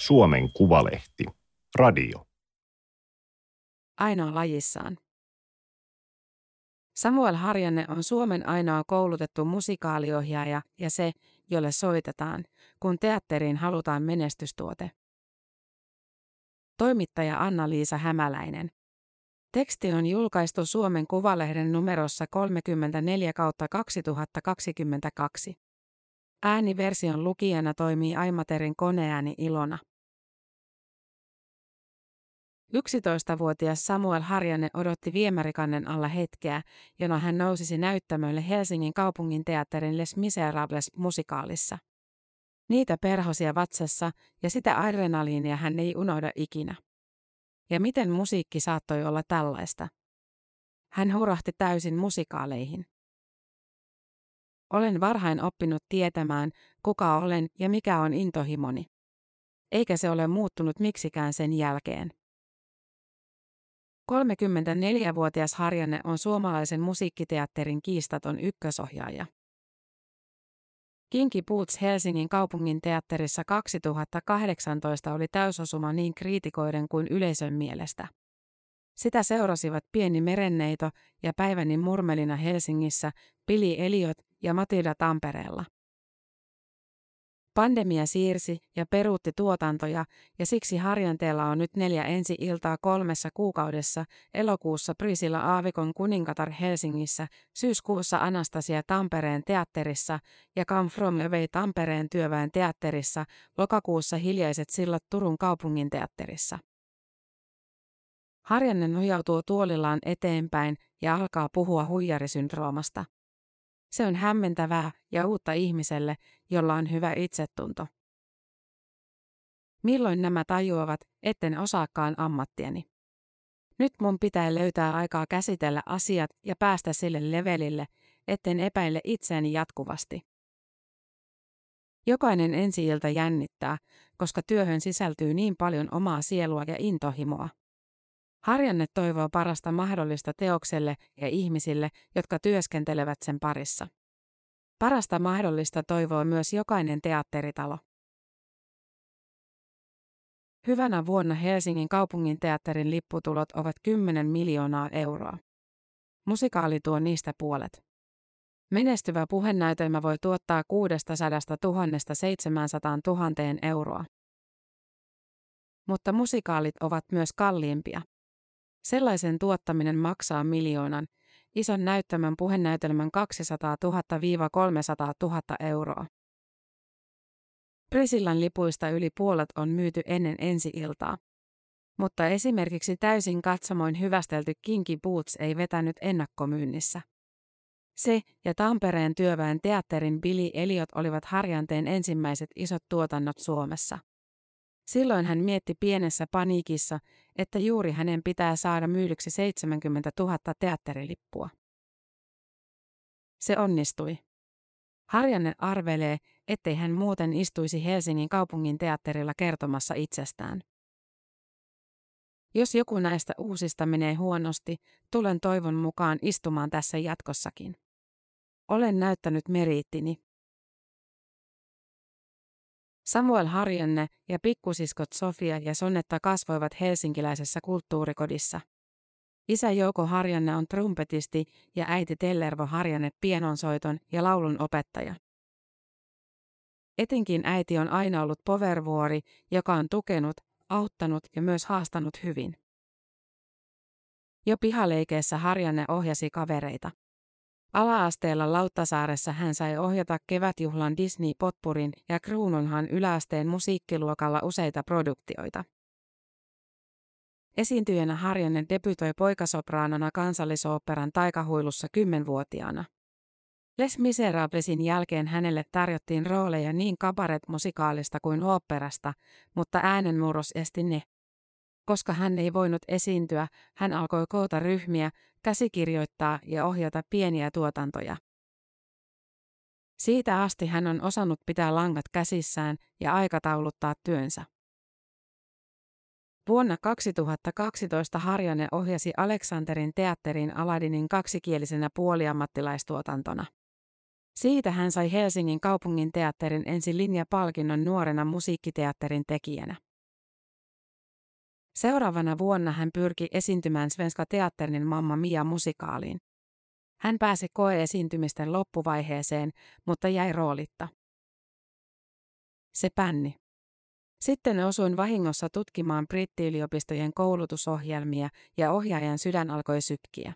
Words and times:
Suomen 0.00 0.52
Kuvalehti. 0.52 1.24
Radio. 1.74 2.26
Ainoa 3.98 4.34
lajissaan. 4.34 4.98
Samuel 6.96 7.34
Harjanne 7.34 7.86
on 7.88 8.02
Suomen 8.02 8.48
ainoa 8.48 8.82
koulutettu 8.86 9.44
musikaaliohjaaja 9.44 10.62
ja 10.78 10.90
se, 10.90 11.12
jolle 11.50 11.72
soitetaan, 11.72 12.44
kun 12.82 12.98
teatteriin 12.98 13.56
halutaan 13.56 14.02
menestystuote. 14.02 14.90
Toimittaja 16.78 17.38
Anna-Liisa 17.38 17.98
Hämäläinen. 17.98 18.70
Teksti 19.52 19.92
on 19.92 20.06
julkaistu 20.06 20.66
Suomen 20.66 21.06
Kuvalehden 21.06 21.72
numerossa 21.72 22.24
34 22.30 23.32
kautta 23.32 23.66
2022. 23.70 25.54
Ääniversion 26.42 27.24
lukijana 27.24 27.74
toimii 27.74 28.16
Aimaterin 28.16 28.76
koneääni 28.76 29.34
Ilona. 29.38 29.78
11-vuotias 32.74 33.86
Samuel 33.86 34.22
Harjanne 34.22 34.68
odotti 34.74 35.12
viemärikannen 35.12 35.88
alla 35.88 36.08
hetkeä, 36.08 36.62
jona 36.98 37.18
hän 37.18 37.38
nousisi 37.38 37.78
näyttämölle 37.78 38.48
Helsingin 38.48 38.94
kaupungin 38.94 39.44
teatterin 39.44 39.96
Les 39.96 40.16
Miserables 40.16 40.90
musikaalissa. 40.96 41.78
Niitä 42.68 42.96
perhosia 43.00 43.54
vatsassa 43.54 44.10
ja 44.42 44.50
sitä 44.50 44.80
adrenaliinia 44.80 45.56
hän 45.56 45.78
ei 45.78 45.94
unohda 45.96 46.30
ikinä. 46.36 46.74
Ja 47.70 47.80
miten 47.80 48.10
musiikki 48.10 48.60
saattoi 48.60 49.04
olla 49.04 49.22
tällaista? 49.28 49.88
Hän 50.92 51.14
hurahti 51.14 51.50
täysin 51.58 51.96
musikaaleihin. 51.96 52.86
Olen 54.72 55.00
varhain 55.00 55.42
oppinut 55.42 55.82
tietämään, 55.88 56.50
kuka 56.82 57.16
olen 57.16 57.46
ja 57.58 57.68
mikä 57.68 58.00
on 58.00 58.14
intohimoni. 58.14 58.86
Eikä 59.72 59.96
se 59.96 60.10
ole 60.10 60.26
muuttunut 60.26 60.80
miksikään 60.80 61.32
sen 61.32 61.52
jälkeen. 61.52 62.19
34-vuotias 64.10 65.54
Harjanne 65.54 66.00
on 66.04 66.18
suomalaisen 66.18 66.80
musiikkiteatterin 66.80 67.82
kiistaton 67.82 68.40
ykkösohjaaja. 68.40 69.26
Kinky 71.10 71.42
Boots 71.42 71.80
Helsingin 71.80 72.28
kaupungin 72.28 72.80
teatterissa 72.80 73.42
2018 73.46 75.14
oli 75.14 75.26
täysosuma 75.32 75.92
niin 75.92 76.14
kriitikoiden 76.14 76.88
kuin 76.88 77.06
yleisön 77.10 77.54
mielestä. 77.54 78.08
Sitä 78.96 79.22
seurasivat 79.22 79.84
Pieni 79.92 80.20
merenneito 80.20 80.90
ja 81.22 81.32
Päiväni 81.36 81.76
murmelina 81.76 82.36
Helsingissä, 82.36 83.10
Pili 83.46 83.80
Eliot 83.80 84.16
ja 84.42 84.54
Matilda 84.54 84.94
Tampereella. 84.98 85.64
Pandemia 87.54 88.06
siirsi 88.06 88.58
ja 88.76 88.86
peruutti 88.86 89.30
tuotantoja, 89.36 90.04
ja 90.38 90.46
siksi 90.46 90.76
harjanteella 90.76 91.44
on 91.44 91.58
nyt 91.58 91.76
neljä 91.76 92.04
ensi-iltaa 92.04 92.76
kolmessa 92.80 93.28
kuukaudessa, 93.34 94.04
elokuussa 94.34 94.94
Prisilla 94.98 95.40
Aavikon 95.40 95.92
kuningatar 95.96 96.50
Helsingissä, 96.50 97.26
syyskuussa 97.54 98.18
Anastasia 98.18 98.82
Tampereen 98.86 99.42
teatterissa 99.46 100.18
ja 100.56 100.64
Come 100.64 100.88
From 100.88 101.20
Away 101.20 101.48
Tampereen 101.52 102.08
työväen 102.10 102.50
teatterissa, 102.50 103.24
lokakuussa 103.58 104.16
Hiljaiset 104.16 104.70
sillat 104.70 105.02
Turun 105.10 105.38
kaupungin 105.38 105.90
teatterissa. 105.90 106.58
Harjanne 108.42 108.88
nojautuu 108.88 109.42
tuolillaan 109.46 109.98
eteenpäin 110.06 110.76
ja 111.02 111.14
alkaa 111.14 111.48
puhua 111.52 111.86
huijarisyndroomasta. 111.86 113.04
Se 113.90 114.06
on 114.06 114.14
hämmentävää 114.14 114.90
ja 115.12 115.26
uutta 115.26 115.52
ihmiselle, 115.52 116.16
jolla 116.50 116.74
on 116.74 116.90
hyvä 116.90 117.12
itsetunto. 117.16 117.86
Milloin 119.82 120.22
nämä 120.22 120.44
tajuavat, 120.46 121.00
etten 121.22 121.58
osaakaan 121.58 122.14
ammattieni? 122.16 122.90
Nyt 123.78 123.92
mun 124.00 124.18
pitää 124.20 124.54
löytää 124.54 124.92
aikaa 124.94 125.24
käsitellä 125.28 125.82
asiat 125.86 126.30
ja 126.44 126.56
päästä 126.56 126.92
sille 126.92 127.30
levelille, 127.30 127.86
etten 128.28 128.60
epäile 128.60 129.00
itseäni 129.04 129.52
jatkuvasti. 129.52 130.20
Jokainen 132.06 132.54
ensi-ilta 132.54 133.08
jännittää, 133.08 133.78
koska 134.16 134.42
työhön 134.46 134.80
sisältyy 134.80 135.34
niin 135.34 135.54
paljon 135.58 135.88
omaa 135.94 136.22
sielua 136.22 136.64
ja 136.66 136.76
intohimoa. 136.78 137.48
Harjanne 138.44 138.86
toivoo 138.94 139.28
parasta 139.32 139.72
mahdollista 139.72 140.32
teokselle 140.36 140.94
ja 141.20 141.28
ihmisille, 141.28 141.88
jotka 142.14 142.38
työskentelevät 142.38 143.18
sen 143.24 143.40
parissa. 143.40 143.86
Parasta 144.78 145.18
mahdollista 145.18 145.82
toivoo 145.82 146.24
myös 146.24 146.52
jokainen 146.52 147.00
teatteritalo. 147.00 147.78
Hyvänä 150.66 151.06
vuonna 151.06 151.34
Helsingin 151.34 151.88
kaupungin 151.88 152.40
teatterin 152.40 152.90
lipputulot 152.90 153.52
ovat 153.52 153.76
10 153.82 154.26
miljoonaa 154.26 154.88
euroa. 154.88 155.38
Musikaali 156.26 156.80
tuo 156.84 156.98
niistä 156.98 157.32
puolet. 157.38 157.82
Menestyvä 158.70 159.24
puhenäytelmä 159.28 160.02
voi 160.02 160.16
tuottaa 160.22 160.62
600 160.68 161.16
000 161.64 161.86
700 162.12 162.98
000 163.06 163.30
euroa. 163.62 164.04
Mutta 165.88 166.12
musikaalit 166.12 166.74
ovat 166.80 167.04
myös 167.12 167.32
kalliimpia. 167.32 168.02
Sellaisen 168.82 169.38
tuottaminen 169.38 169.96
maksaa 169.96 170.44
miljoonan, 170.44 171.06
ison 171.54 171.84
näyttämän 171.84 172.34
puhenäytelmän 172.38 173.10
200 173.10 173.76
000-300 173.84 173.88
000 175.22 175.40
euroa. 175.60 176.06
Prisillan 177.90 178.40
lipuista 178.40 178.90
yli 178.90 179.10
puolet 179.16 179.48
on 179.56 179.68
myyty 179.68 180.00
ennen 180.04 180.34
ensi-iltaa. 180.38 181.18
Mutta 181.98 182.26
esimerkiksi 182.26 182.96
täysin 182.96 183.42
katsomoin 183.42 184.00
hyvästelty 184.00 184.52
Kinky 184.62 184.96
Boots 185.02 185.36
ei 185.36 185.56
vetänyt 185.56 185.96
ennakkomyynnissä. 186.00 187.00
Se 187.96 188.20
ja 188.44 188.54
Tampereen 188.54 189.14
työväen 189.14 189.58
teatterin 189.62 190.20
Billy 190.20 190.50
Eliot 190.54 190.88
olivat 190.94 191.24
harjanteen 191.24 191.86
ensimmäiset 191.86 192.50
isot 192.56 192.82
tuotannot 192.88 193.38
Suomessa. 193.38 193.98
Silloin 194.90 195.26
hän 195.26 195.38
mietti 195.38 195.74
pienessä 195.80 196.26
paniikissa, 196.30 196.98
että 197.36 197.58
juuri 197.58 197.92
hänen 197.92 198.20
pitää 198.24 198.56
saada 198.56 198.88
myydyksi 198.88 199.30
70 199.30 200.10
000 200.20 200.38
teatterilippua. 200.58 201.48
Se 203.40 203.58
onnistui. 203.58 204.18
Harjanne 205.08 205.52
arvelee, 205.58 206.16
ettei 206.48 206.74
hän 206.74 206.92
muuten 206.92 207.32
istuisi 207.32 207.84
Helsingin 207.84 208.28
kaupungin 208.28 208.78
teatterilla 208.78 209.32
kertomassa 209.36 209.94
itsestään. 209.94 210.60
Jos 212.54 212.74
joku 212.74 212.98
näistä 212.98 213.32
uusista 213.38 213.86
menee 213.86 214.14
huonosti, 214.14 214.76
tulen 215.10 215.40
toivon 215.40 215.74
mukaan 215.74 216.18
istumaan 216.22 216.70
tässä 216.70 216.98
jatkossakin. 216.98 217.76
Olen 218.68 219.00
näyttänyt 219.00 219.48
meriittini. 219.48 220.22
Samuel 223.10 223.46
Harjanne 223.46 224.06
ja 224.28 224.38
pikkusiskot 224.42 225.12
Sofia 225.12 225.58
ja 225.58 225.74
Sonnetta 225.74 226.18
kasvoivat 226.22 226.80
helsinkiläisessä 226.80 227.60
kulttuurikodissa. 227.64 228.60
Isä 229.48 229.70
Jouko 229.70 230.06
Harjanne 230.06 230.56
on 230.56 230.64
trumpetisti 230.68 231.44
ja 231.76 231.84
äiti 231.88 232.16
Tellervo 232.16 232.66
Harjanne 232.66 233.10
pienonsoiton 233.20 233.98
ja 234.12 234.24
laulun 234.24 234.62
opettaja. 234.62 235.14
Etenkin 236.98 237.42
äiti 237.44 237.78
on 237.78 237.88
aina 237.88 238.22
ollut 238.22 238.40
povervuori, 238.44 239.20
joka 239.50 239.74
on 239.74 239.86
tukenut, 239.90 240.36
auttanut 240.68 241.24
ja 241.36 241.42
myös 241.42 241.64
haastanut 241.64 242.22
hyvin. 242.24 242.56
Jo 244.46 244.56
pihaleikeessä 244.60 245.38
Harjanne 245.38 245.84
ohjasi 245.88 246.30
kavereita. 246.30 246.90
Ala-asteella 247.72 248.52
Lauttasaaressa 248.52 249.32
hän 249.32 249.54
sai 249.54 249.78
ohjata 249.78 250.18
kevätjuhlan 250.26 250.96
Disney 250.96 251.32
Potpurin 251.38 251.92
ja 252.08 252.20
Kruununhan 252.20 252.88
yläasteen 252.88 253.46
musiikkiluokalla 253.46 254.40
useita 254.42 254.82
produktioita. 254.82 255.64
Esiintyjänä 257.56 258.16
Harjanne 258.16 258.64
debytoi 258.68 259.12
poikasopraanona 259.18 260.10
kansallisoopperan 260.14 261.10
taikahuilussa 261.12 261.86
kymmenvuotiaana. 261.92 262.84
Les 263.78 263.98
Miserablesin 263.98 264.84
jälkeen 264.84 265.26
hänelle 265.26 265.64
tarjottiin 265.72 266.26
rooleja 266.26 266.72
niin 266.72 266.98
kabaret-musikaalista 266.98 268.18
kuin 268.22 268.42
oopperasta, 268.42 269.14
mutta 269.54 269.80
äänenmurros 269.82 270.52
esti 270.54 270.82
ne. 270.82 271.02
Koska 271.90 272.12
hän 272.12 272.38
ei 272.38 272.52
voinut 272.52 272.82
esiintyä, 272.88 273.48
hän 273.76 273.92
alkoi 273.92 274.24
koota 274.28 274.60
ryhmiä, 274.60 275.10
käsikirjoittaa 275.42 276.38
ja 276.46 276.66
ohjata 276.66 277.02
pieniä 277.10 277.50
tuotantoja. 277.50 278.16
Siitä 279.98 280.42
asti 280.42 280.66
hän 280.66 280.86
on 280.86 281.02
osannut 281.02 281.40
pitää 281.46 281.74
langat 281.74 282.04
käsissään 282.12 282.76
ja 283.00 283.14
aikatauluttaa 283.14 283.94
työnsä. 284.04 284.44
Vuonna 286.48 286.76
2012 286.82 288.18
Harjanne 288.18 288.68
ohjasi 288.72 289.12
Aleksanterin 289.16 289.92
teatterin 289.94 290.56
Aladinin 290.56 291.08
kaksikielisenä 291.08 291.88
puoliammattilaistuotantona. 291.94 293.46
Siitä 294.36 294.70
hän 294.70 294.92
sai 294.92 295.12
Helsingin 295.12 295.60
kaupungin 295.60 296.12
teatterin 296.12 296.62
ensi 296.66 296.96
linjapalkinnon 296.96 297.84
nuorena 297.84 298.24
musiikkiteatterin 298.24 299.22
tekijänä. 299.26 299.89
Seuraavana 301.74 302.38
vuonna 302.38 302.72
hän 302.72 302.90
pyrki 302.94 303.28
esiintymään 303.32 303.90
Svenska 303.90 304.24
Teatterin 304.26 304.86
Mamma 304.86 305.16
Mia 305.16 305.44
musikaaliin. 305.44 306.18
Hän 307.00 307.16
pääsi 307.18 307.46
koeesiintymisten 307.52 308.52
loppuvaiheeseen, 308.52 309.50
mutta 309.86 310.08
jäi 310.08 310.32
roolitta. 310.32 310.88
Se 312.74 312.88
pänni. 312.94 313.34
Sitten 314.20 314.66
osuin 314.66 314.96
vahingossa 314.96 315.48
tutkimaan 315.52 316.06
brittiyliopistojen 316.08 317.10
koulutusohjelmia 317.14 318.28
ja 318.56 318.72
ohjaajan 318.72 319.18
sydän 319.18 319.50
alkoi 319.50 319.82
sykkiä. 319.82 320.34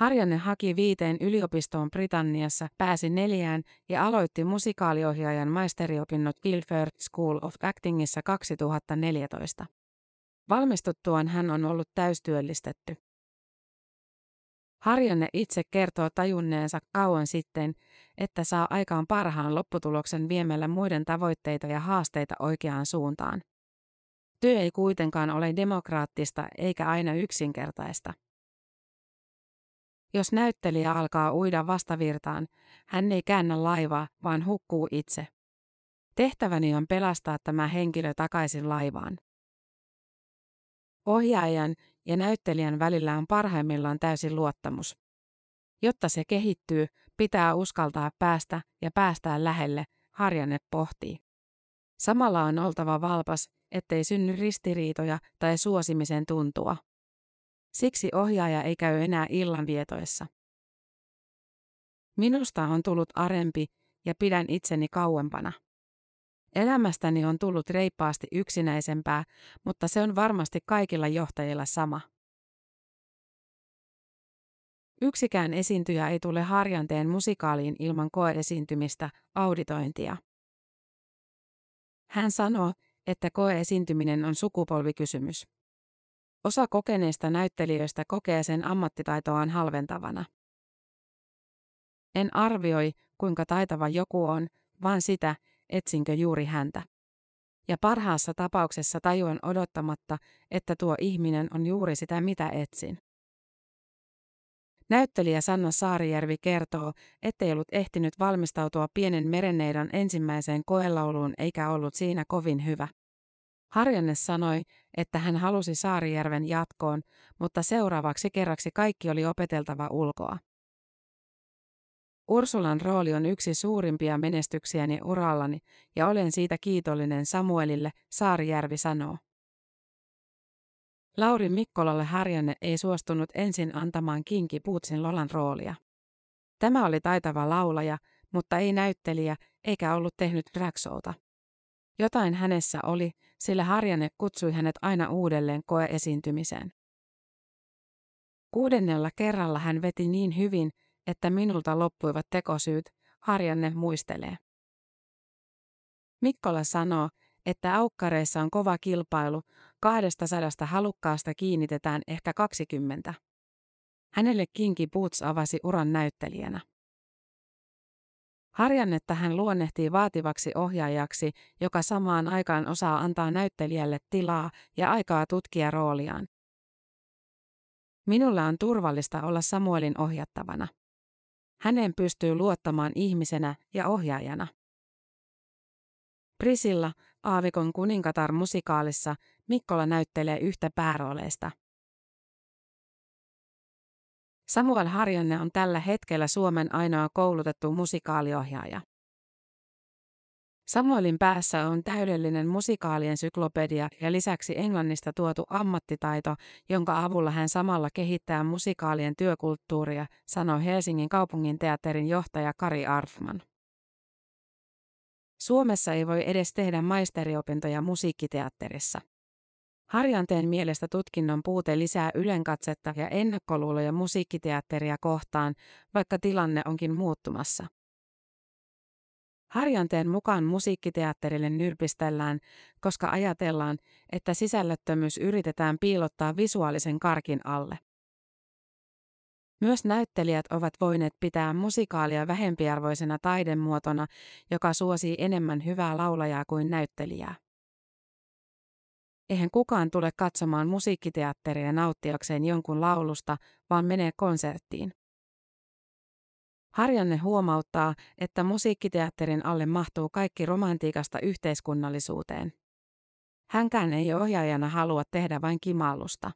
Harjanne 0.00 0.36
haki 0.36 0.76
viiteen 0.76 1.16
yliopistoon 1.20 1.90
Britanniassa, 1.90 2.68
pääsi 2.78 3.10
neljään 3.10 3.62
ja 3.88 4.06
aloitti 4.06 4.44
musikaaliohjaajan 4.44 5.48
maisteriopinnot 5.48 6.36
Guildford 6.42 6.90
School 7.00 7.38
of 7.42 7.54
Actingissa 7.62 8.20
2014. 8.24 9.66
Valmistuttuaan 10.48 11.28
hän 11.28 11.50
on 11.50 11.64
ollut 11.64 11.88
täystyöllistetty. 11.94 12.96
Harjanne 14.82 15.28
itse 15.32 15.62
kertoo 15.70 16.08
tajunneensa 16.14 16.78
kauan 16.92 17.26
sitten, 17.26 17.74
että 18.18 18.44
saa 18.44 18.66
aikaan 18.70 19.06
parhaan 19.06 19.54
lopputuloksen 19.54 20.28
viemällä 20.28 20.68
muiden 20.68 21.04
tavoitteita 21.04 21.66
ja 21.66 21.80
haasteita 21.80 22.34
oikeaan 22.38 22.86
suuntaan. 22.86 23.42
Työ 24.40 24.60
ei 24.60 24.70
kuitenkaan 24.70 25.30
ole 25.30 25.56
demokraattista 25.56 26.48
eikä 26.58 26.88
aina 26.88 27.14
yksinkertaista. 27.14 28.12
Jos 30.14 30.32
näyttelijä 30.32 30.92
alkaa 30.92 31.34
uida 31.34 31.66
vastavirtaan, 31.66 32.48
hän 32.86 33.12
ei 33.12 33.22
käännä 33.22 33.64
laivaa, 33.64 34.08
vaan 34.24 34.46
hukkuu 34.46 34.88
itse. 34.90 35.26
Tehtäväni 36.14 36.74
on 36.74 36.86
pelastaa 36.88 37.36
tämä 37.44 37.66
henkilö 37.66 38.12
takaisin 38.16 38.68
laivaan. 38.68 39.18
Ohjaajan 41.06 41.74
ja 42.06 42.16
näyttelijän 42.16 42.78
välillä 42.78 43.18
on 43.18 43.24
parhaimmillaan 43.28 43.98
täysin 43.98 44.36
luottamus. 44.36 44.96
Jotta 45.82 46.08
se 46.08 46.22
kehittyy, 46.28 46.86
pitää 47.16 47.54
uskaltaa 47.54 48.10
päästä 48.18 48.62
ja 48.82 48.90
päästää 48.94 49.44
lähelle, 49.44 49.84
Harjanne 50.10 50.58
pohtii. 50.70 51.18
Samalla 51.98 52.42
on 52.42 52.58
oltava 52.58 53.00
valpas, 53.00 53.50
ettei 53.72 54.04
synny 54.04 54.36
ristiriitoja 54.36 55.18
tai 55.38 55.58
suosimisen 55.58 56.24
tuntua. 56.28 56.76
Siksi 57.72 58.08
ohjaaja 58.14 58.62
ei 58.62 58.76
käy 58.76 59.02
enää 59.02 59.26
illanvietoissa. 59.28 60.26
Minusta 62.16 62.62
on 62.62 62.82
tullut 62.82 63.08
arempi 63.14 63.66
ja 64.06 64.14
pidän 64.18 64.46
itseni 64.48 64.86
kauempana. 64.88 65.52
Elämästäni 66.54 67.24
on 67.24 67.38
tullut 67.38 67.70
reippaasti 67.70 68.26
yksinäisempää, 68.32 69.24
mutta 69.64 69.88
se 69.88 70.02
on 70.02 70.14
varmasti 70.14 70.58
kaikilla 70.66 71.08
johtajilla 71.08 71.64
sama. 71.64 72.00
Yksikään 75.02 75.54
esiintyjä 75.54 76.08
ei 76.08 76.18
tule 76.20 76.42
harjanteen 76.42 77.08
musikaaliin 77.08 77.76
ilman 77.78 78.08
koeesiintymistä, 78.12 79.10
auditointia. 79.34 80.16
Hän 82.10 82.30
sanoo, 82.30 82.72
että 83.06 83.28
koeesiintyminen 83.32 84.24
on 84.24 84.34
sukupolvikysymys. 84.34 85.46
Osa 86.44 86.66
kokeneista 86.70 87.30
näyttelijöistä 87.30 88.02
kokee 88.08 88.42
sen 88.42 88.64
ammattitaitoaan 88.64 89.50
halventavana. 89.50 90.24
En 92.14 92.36
arvioi, 92.36 92.92
kuinka 93.18 93.46
taitava 93.46 93.88
joku 93.88 94.24
on, 94.24 94.46
vaan 94.82 95.02
sitä, 95.02 95.36
etsinkö 95.68 96.14
juuri 96.14 96.44
häntä. 96.44 96.82
Ja 97.68 97.76
parhaassa 97.80 98.32
tapauksessa 98.34 98.98
tajuan 99.02 99.38
odottamatta, 99.42 100.18
että 100.50 100.74
tuo 100.78 100.94
ihminen 101.00 101.48
on 101.54 101.66
juuri 101.66 101.96
sitä, 101.96 102.20
mitä 102.20 102.48
etsin. 102.48 102.98
Näyttelijä 104.90 105.40
Sanna 105.40 105.70
Saarijärvi 105.70 106.36
kertoo, 106.40 106.92
ettei 107.22 107.52
ollut 107.52 107.68
ehtinyt 107.72 108.18
valmistautua 108.18 108.86
pienen 108.94 109.28
merenneidon 109.28 109.88
ensimmäiseen 109.92 110.62
koelauluun 110.66 111.34
eikä 111.38 111.70
ollut 111.70 111.94
siinä 111.94 112.24
kovin 112.28 112.66
hyvä. 112.66 112.88
Harjanne 113.70 114.14
sanoi, 114.14 114.62
että 114.96 115.18
hän 115.18 115.36
halusi 115.36 115.74
Saarijärven 115.74 116.48
jatkoon, 116.48 117.02
mutta 117.38 117.62
seuraavaksi 117.62 118.30
kerraksi 118.30 118.70
kaikki 118.74 119.10
oli 119.10 119.24
opeteltava 119.24 119.88
ulkoa. 119.90 120.38
Ursulan 122.28 122.80
rooli 122.80 123.14
on 123.14 123.26
yksi 123.26 123.54
suurimpia 123.54 124.18
menestyksiäni 124.18 124.98
urallani 125.04 125.58
ja 125.96 126.08
olen 126.08 126.32
siitä 126.32 126.56
kiitollinen 126.60 127.26
Samuelille, 127.26 127.90
Saarijärvi 128.10 128.76
sanoo. 128.76 129.16
Lauri 131.16 131.48
Mikkolalle 131.48 132.04
Harjanne 132.04 132.54
ei 132.62 132.78
suostunut 132.78 133.30
ensin 133.34 133.76
antamaan 133.76 134.22
Kinki 134.24 134.60
Puutsin 134.60 135.02
Lolan 135.02 135.30
roolia. 135.30 135.74
Tämä 136.58 136.86
oli 136.86 137.00
taitava 137.00 137.48
laulaja, 137.48 137.98
mutta 138.32 138.58
ei 138.58 138.72
näyttelijä, 138.72 139.36
eikä 139.64 139.94
ollut 139.94 140.14
tehnyt 140.16 140.44
dragshowta. 140.58 141.14
Jotain 142.00 142.34
hänessä 142.34 142.78
oli, 142.82 143.10
sillä 143.38 143.64
Harjanne 143.64 144.08
kutsui 144.18 144.52
hänet 144.52 144.74
aina 144.82 145.10
uudelleen 145.10 145.62
koeesiintymiseen. 145.66 146.72
Kuudennella 148.50 149.10
kerralla 149.16 149.58
hän 149.58 149.82
veti 149.82 150.08
niin 150.08 150.36
hyvin, 150.36 150.70
että 151.06 151.30
minulta 151.30 151.78
loppuivat 151.78 152.26
tekosyyt, 152.30 152.84
Harjanne 153.20 153.70
muistelee. 153.70 154.36
Mikkola 156.20 156.64
sanoo, 156.64 157.08
että 157.46 157.76
aukkareissa 157.76 158.40
on 158.40 158.50
kova 158.50 158.78
kilpailu, 158.78 159.42
kahdesta 159.80 160.26
sadasta 160.26 160.66
halukkaasta 160.66 161.34
kiinnitetään 161.34 162.02
ehkä 162.06 162.32
20. 162.34 163.14
Hänelle 164.12 164.44
Kinki 164.52 164.86
Boots 164.86 165.22
avasi 165.22 165.58
uran 165.64 165.92
näyttelijänä. 165.92 166.60
Harjannetta 168.52 169.14
hän 169.14 169.36
luonnehtii 169.36 169.92
vaativaksi 169.92 170.52
ohjaajaksi, 170.54 171.30
joka 171.60 171.82
samaan 171.82 172.28
aikaan 172.28 172.68
osaa 172.68 172.98
antaa 172.98 173.30
näyttelijälle 173.30 173.98
tilaa 174.10 174.50
ja 174.76 174.90
aikaa 174.90 175.24
tutkia 175.26 175.70
rooliaan. 175.70 176.28
Minulla 178.06 178.44
on 178.44 178.56
turvallista 178.60 179.22
olla 179.22 179.40
Samuelin 179.40 180.00
ohjattavana. 180.00 180.68
Hänen 181.60 181.92
pystyy 181.96 182.34
luottamaan 182.34 182.92
ihmisenä 182.94 183.54
ja 183.74 183.88
ohjaajana. 183.88 184.46
Prisilla, 186.38 186.92
Aavikon 187.22 187.72
kuningatar 187.72 188.32
musikaalissa, 188.32 189.14
Mikkola 189.48 189.86
näyttelee 189.86 190.38
yhtä 190.38 190.70
päärooleista. 190.74 191.50
Samuel 194.50 194.86
Harjanne 194.86 195.40
on 195.40 195.50
tällä 195.52 195.80
hetkellä 195.80 196.26
Suomen 196.26 196.74
ainoa 196.74 197.08
koulutettu 197.12 197.72
musikaaliohjaaja. 197.72 198.80
Samuelin 200.66 201.18
päässä 201.18 201.66
on 201.66 201.84
täydellinen 201.84 202.48
musikaalien 202.48 203.16
syklopedia 203.16 203.88
ja 204.00 204.12
lisäksi 204.12 204.58
englannista 204.58 205.12
tuotu 205.16 205.44
ammattitaito, 205.50 206.34
jonka 206.68 207.04
avulla 207.04 207.30
hän 207.30 207.48
samalla 207.48 207.88
kehittää 207.94 208.44
musikaalien 208.44 209.14
työkulttuuria, 209.18 210.06
sanoi 210.26 210.64
Helsingin 210.64 211.08
kaupungin 211.08 211.58
teatterin 211.58 212.08
johtaja 212.08 212.52
Kari 212.56 212.86
Arfman. 212.86 213.42
Suomessa 215.40 215.92
ei 215.92 216.06
voi 216.06 216.22
edes 216.26 216.52
tehdä 216.52 216.82
maisteriopintoja 216.82 217.82
musiikkiteatterissa. 217.82 219.00
Harjanteen 219.90 220.48
mielestä 220.48 220.86
tutkinnon 220.90 221.40
puute 221.44 221.78
lisää 221.78 222.10
ylenkatsetta 222.14 222.94
ja 222.96 223.08
ennakkoluuloja 223.08 223.92
musiikkiteatteria 223.92 224.96
kohtaan, 225.00 225.54
vaikka 225.94 226.18
tilanne 226.18 226.62
onkin 226.64 226.94
muuttumassa. 226.94 227.66
Harjanteen 229.50 230.08
mukaan 230.08 230.44
musiikkiteatterille 230.44 231.50
nyrpistellään, 231.50 232.38
koska 232.80 233.08
ajatellaan, 233.10 233.78
että 234.12 234.34
sisällöttömyys 234.34 235.18
yritetään 235.18 235.76
piilottaa 235.80 236.36
visuaalisen 236.36 236.98
karkin 236.98 237.40
alle. 237.44 237.78
Myös 239.60 239.84
näyttelijät 239.84 240.46
ovat 240.50 240.74
voineet 240.80 241.14
pitää 241.20 241.54
musikaalia 241.54 242.26
vähempiarvoisena 242.26 243.18
taidemuotona, 243.22 244.06
joka 244.50 244.72
suosii 244.72 245.14
enemmän 245.18 245.64
hyvää 245.64 245.96
laulajaa 245.96 246.44
kuin 246.46 246.70
näyttelijää. 246.70 247.49
Eihän 249.30 249.50
kukaan 249.52 249.90
tule 249.90 250.10
katsomaan 250.16 250.68
musiikkiteatteria 250.68 251.72
nauttiakseen 251.72 252.44
jonkun 252.44 252.80
laulusta, 252.80 253.36
vaan 253.70 253.84
menee 253.84 254.10
konserttiin. 254.16 254.92
Harjanne 256.74 257.16
huomauttaa, 257.16 257.94
että 258.18 258.44
musiikkiteatterin 258.44 259.46
alle 259.46 259.66
mahtuu 259.66 260.08
kaikki 260.08 260.46
romantiikasta 260.46 261.20
yhteiskunnallisuuteen. 261.20 262.52
Hänkään 263.50 263.92
ei 263.92 264.14
ohjaajana 264.14 264.68
halua 264.68 265.02
tehdä 265.10 265.40
vain 265.40 265.58
kimaallusta. 265.60 266.30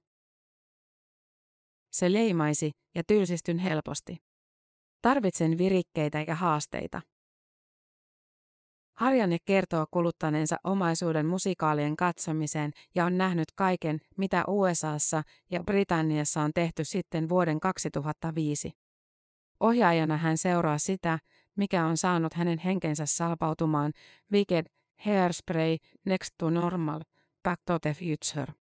Se 1.92 2.12
leimaisi 2.12 2.70
ja 2.94 3.02
tylsistyn 3.06 3.58
helposti. 3.58 4.16
Tarvitsen 5.02 5.58
virikkeitä 5.58 6.24
ja 6.28 6.34
haasteita. 6.34 7.02
Harjanne 8.94 9.36
kertoo 9.44 9.86
kuluttaneensa 9.90 10.56
omaisuuden 10.64 11.26
musikaalien 11.26 11.96
katsomiseen 11.96 12.70
ja 12.94 13.04
on 13.04 13.18
nähnyt 13.18 13.48
kaiken, 13.54 14.00
mitä 14.16 14.44
USAssa 14.48 15.22
ja 15.50 15.62
Britanniassa 15.62 16.40
on 16.40 16.50
tehty 16.54 16.84
sitten 16.84 17.28
vuoden 17.28 17.60
2005. 17.60 18.72
Ohjaajana 19.60 20.16
hän 20.16 20.38
seuraa 20.38 20.78
sitä, 20.78 21.18
mikä 21.56 21.86
on 21.86 21.96
saanut 21.96 22.34
hänen 22.34 22.58
henkensä 22.58 23.06
salpautumaan 23.06 23.92
Wicked, 24.32 24.66
Hairspray, 25.04 25.76
Next 26.04 26.34
to 26.38 26.50
Normal, 26.50 27.00
Back 27.42 27.62
to 27.66 27.78
the 27.78 27.94
Future. 27.94 28.54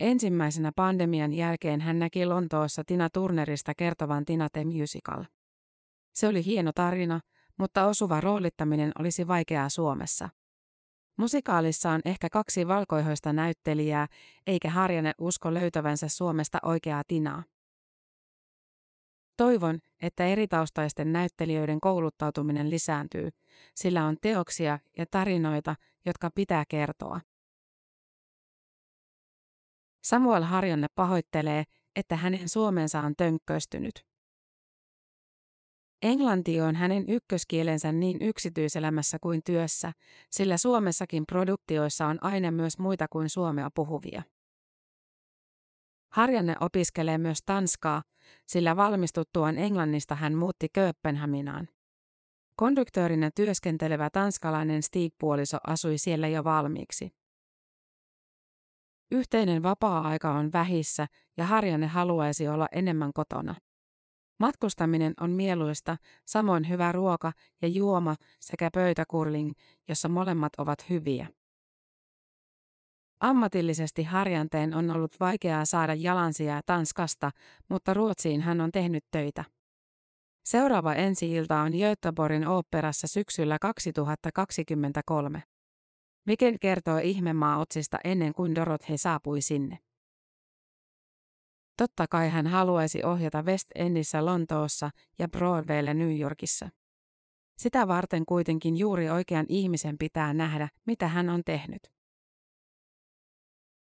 Ensimmäisenä 0.00 0.72
pandemian 0.76 1.32
jälkeen 1.32 1.80
hän 1.80 1.98
näki 1.98 2.26
Lontoossa 2.26 2.82
Tina 2.86 3.08
Turnerista 3.10 3.72
kertovan 3.74 4.24
Tina 4.24 4.48
The 4.52 4.64
Musical. 4.64 5.24
Se 6.14 6.28
oli 6.28 6.44
hieno 6.44 6.72
tarina, 6.74 7.20
mutta 7.58 7.86
osuva 7.86 8.20
roolittaminen 8.20 8.92
olisi 8.98 9.28
vaikeaa 9.28 9.68
Suomessa. 9.68 10.28
Musikaalissa 11.16 11.90
on 11.90 12.00
ehkä 12.04 12.28
kaksi 12.30 12.68
valkoihoista 12.68 13.32
näyttelijää, 13.32 14.06
eikä 14.46 14.70
Harjane 14.70 15.12
usko 15.18 15.54
löytävänsä 15.54 16.08
Suomesta 16.08 16.58
oikeaa 16.62 17.02
Tinaa. 17.08 17.42
Toivon, 19.36 19.78
että 20.02 20.26
eritaustaisten 20.26 21.12
näyttelijöiden 21.12 21.80
kouluttautuminen 21.80 22.70
lisääntyy, 22.70 23.28
sillä 23.74 24.04
on 24.04 24.16
teoksia 24.20 24.78
ja 24.98 25.06
tarinoita, 25.10 25.74
jotka 26.06 26.30
pitää 26.34 26.64
kertoa. 26.68 27.20
Samuel 30.04 30.42
Harjanne 30.42 30.86
pahoittelee, 30.94 31.64
että 31.96 32.16
hänen 32.16 32.48
suomensa 32.48 33.00
on 33.00 33.14
tönkköstynyt. 33.16 34.06
Englanti 36.06 36.60
on 36.60 36.74
hänen 36.74 37.04
ykköskielensä 37.08 37.92
niin 37.92 38.22
yksityiselämässä 38.22 39.18
kuin 39.20 39.40
työssä, 39.44 39.92
sillä 40.30 40.56
Suomessakin 40.56 41.24
produktioissa 41.26 42.06
on 42.06 42.18
aina 42.24 42.50
myös 42.50 42.78
muita 42.78 43.06
kuin 43.08 43.28
suomea 43.28 43.70
puhuvia. 43.74 44.22
Harjanne 46.12 46.54
opiskelee 46.60 47.18
myös 47.18 47.38
tanskaa, 47.46 48.02
sillä 48.46 48.76
valmistuttuaan 48.76 49.58
Englannista 49.58 50.14
hän 50.14 50.34
muutti 50.34 50.68
Kööpenhaminaan. 50.72 51.68
Konduktöörinä 52.56 53.30
työskentelevä 53.34 54.10
tanskalainen 54.10 54.82
Stig-puoliso 54.82 55.58
asui 55.66 55.98
siellä 55.98 56.28
jo 56.28 56.44
valmiiksi. 56.44 57.10
Yhteinen 59.10 59.62
vapaa-aika 59.62 60.32
on 60.32 60.52
vähissä 60.52 61.06
ja 61.36 61.46
Harjanne 61.46 61.86
haluaisi 61.86 62.48
olla 62.48 62.68
enemmän 62.72 63.12
kotona. 63.12 63.54
Matkustaminen 64.38 65.14
on 65.20 65.30
mieluista, 65.30 65.96
samoin 66.24 66.68
hyvä 66.68 66.92
ruoka 66.92 67.32
ja 67.62 67.68
juoma 67.68 68.16
sekä 68.40 68.70
pöytäkurling, 68.74 69.52
jossa 69.88 70.08
molemmat 70.08 70.52
ovat 70.58 70.90
hyviä. 70.90 71.26
Ammatillisesti 73.20 74.02
harjanteen 74.02 74.74
on 74.74 74.90
ollut 74.90 75.16
vaikeaa 75.20 75.64
saada 75.64 75.94
jalansijaa 75.94 76.60
Tanskasta, 76.66 77.30
mutta 77.68 77.94
Ruotsiin 77.94 78.40
hän 78.40 78.60
on 78.60 78.72
tehnyt 78.72 79.04
töitä. 79.10 79.44
Seuraava 80.44 80.94
ensi-ilta 80.94 81.60
on 81.60 81.72
Göteborgin 81.72 82.48
oopperassa 82.48 83.06
syksyllä 83.06 83.58
2023. 83.60 85.42
Mikel 86.26 86.56
kertoo 86.60 86.98
ihmemaa-otsista 86.98 87.98
ennen 88.04 88.32
kuin 88.32 88.54
Dorothy 88.54 88.98
saapui 88.98 89.40
sinne. 89.40 89.78
Totta 91.76 92.06
kai 92.10 92.28
hän 92.28 92.46
haluaisi 92.46 93.04
ohjata 93.04 93.42
West 93.42 93.66
Endissä 93.74 94.24
Lontoossa 94.24 94.90
ja 95.18 95.28
Broadwaylle 95.28 95.94
New 95.94 96.20
Yorkissa. 96.20 96.68
Sitä 97.58 97.88
varten 97.88 98.26
kuitenkin 98.26 98.76
juuri 98.76 99.10
oikean 99.10 99.46
ihmisen 99.48 99.98
pitää 99.98 100.34
nähdä, 100.34 100.68
mitä 100.86 101.08
hän 101.08 101.30
on 101.30 101.42
tehnyt. 101.44 101.80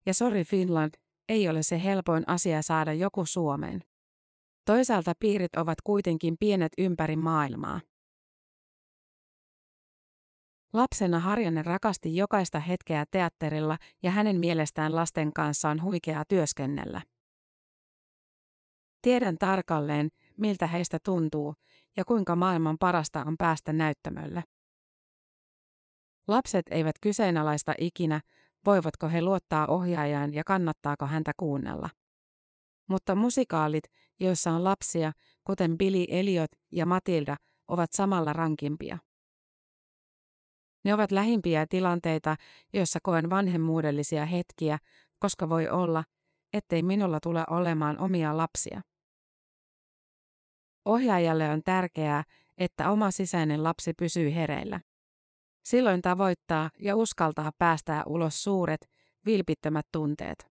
Ja 0.06 0.14
Sorry 0.14 0.44
Finland, 0.44 0.94
ei 1.30 1.50
ole 1.50 1.64
se 1.64 1.84
helpoin 1.84 2.24
asia 2.28 2.62
saada 2.62 2.94
joku 2.94 3.26
Suomeen. 3.26 3.82
Toisaalta 4.66 5.14
piirit 5.20 5.56
ovat 5.56 5.82
kuitenkin 5.84 6.36
pienet 6.40 6.72
ympäri 6.78 7.16
maailmaa. 7.16 7.82
Lapsena 10.74 11.20
Harjanne 11.20 11.64
rakasti 11.64 12.16
jokaista 12.16 12.60
hetkeä 12.60 13.06
teatterilla 13.12 13.78
ja 14.04 14.12
hänen 14.12 14.40
mielestään 14.40 14.96
lasten 14.96 15.34
kanssa 15.34 15.70
on 15.70 15.82
huikeaa 15.82 16.24
työskennellä. 16.28 17.02
Tiedän 19.06 19.38
tarkalleen, 19.38 20.10
miltä 20.38 20.68
heistä 20.68 20.98
tuntuu 21.04 21.56
ja 21.98 22.06
kuinka 22.06 22.36
maailman 22.36 22.78
parasta 22.80 23.24
on 23.28 23.36
päästä 23.38 23.74
näyttämölle. 23.74 24.44
Lapset 26.28 26.66
eivät 26.72 26.96
kyseenalaista 27.02 27.74
ikinä, 27.78 28.22
voivatko 28.66 29.10
he 29.10 29.22
luottaa 29.22 29.68
ohjaajaan 29.68 30.34
ja 30.34 30.44
kannattaako 30.44 31.06
häntä 31.06 31.32
kuunnella. 31.38 31.90
Mutta 32.90 33.16
musikaalit, 33.16 33.84
joissa 34.20 34.52
on 34.52 34.64
lapsia, 34.64 35.12
kuten 35.44 35.78
Billy 35.78 36.06
Elliot 36.10 36.52
ja 36.72 36.86
Matilda, 36.86 37.36
ovat 37.68 37.90
samalla 37.94 38.34
rankimpia. 38.34 38.98
Ne 40.86 40.94
ovat 40.94 41.12
lähimpiä 41.12 41.66
tilanteita, 41.70 42.36
joissa 42.74 43.00
koen 43.04 43.30
vanhemmuudellisia 43.30 44.26
hetkiä, 44.26 44.78
koska 45.20 45.50
voi 45.50 45.70
olla, 45.70 46.04
ettei 46.54 46.84
minulla 46.84 47.20
tule 47.20 47.44
olemaan 47.50 48.00
omia 48.00 48.38
lapsia. 48.38 48.82
Ohjaajalle 50.86 51.50
on 51.50 51.62
tärkeää, 51.64 52.24
että 52.58 52.92
oma 52.92 53.12
sisäinen 53.12 53.64
lapsi 53.64 53.94
pysyy 53.94 54.36
hereillä. 54.36 54.80
Silloin 55.64 56.02
tavoittaa 56.02 56.70
ja 56.80 56.96
uskaltaa 56.96 57.52
päästää 57.58 58.04
ulos 58.06 58.44
suuret, 58.44 58.90
vilpittömät 59.26 59.86
tunteet. 59.92 60.48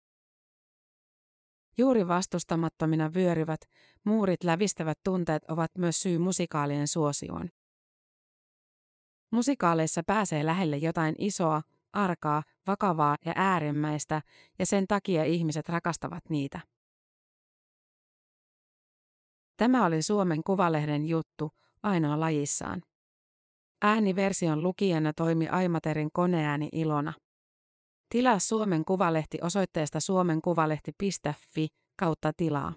Juuri 1.77 2.07
vastustamattomina 2.07 3.13
vyöryvät, 3.13 3.61
muurit 4.03 4.43
lävistävät 4.43 4.99
tunteet 5.03 5.43
ovat 5.43 5.71
myös 5.77 6.01
syy 6.01 6.17
musikaalien 6.17 6.87
suosioon. 6.87 7.49
Musikaaleissa 9.31 10.01
pääsee 10.07 10.45
lähelle 10.45 10.77
jotain 10.77 11.15
isoa, 11.17 11.61
arkaa, 11.93 12.43
vakavaa 12.67 13.15
ja 13.25 13.33
äärimmäistä, 13.35 14.21
ja 14.59 14.65
sen 14.65 14.87
takia 14.87 15.23
ihmiset 15.23 15.69
rakastavat 15.69 16.29
niitä. 16.29 16.59
Tämä 19.59 19.85
oli 19.85 20.01
Suomen 20.01 20.43
Kuvalehden 20.43 21.05
juttu, 21.05 21.51
ainoa 21.83 22.19
lajissaan. 22.19 22.81
Ääniversion 23.81 24.63
lukijana 24.63 25.13
toimi 25.13 25.47
Aimaterin 25.47 26.09
koneääni 26.13 26.69
Ilona. 26.71 27.13
Tilaa 28.09 28.39
Suomen 28.39 28.85
Kuvalehti 28.85 29.37
osoitteesta 29.41 29.99
suomenkuvalehti.fi 29.99 31.67
kautta 31.99 32.31
tilaa. 32.37 32.73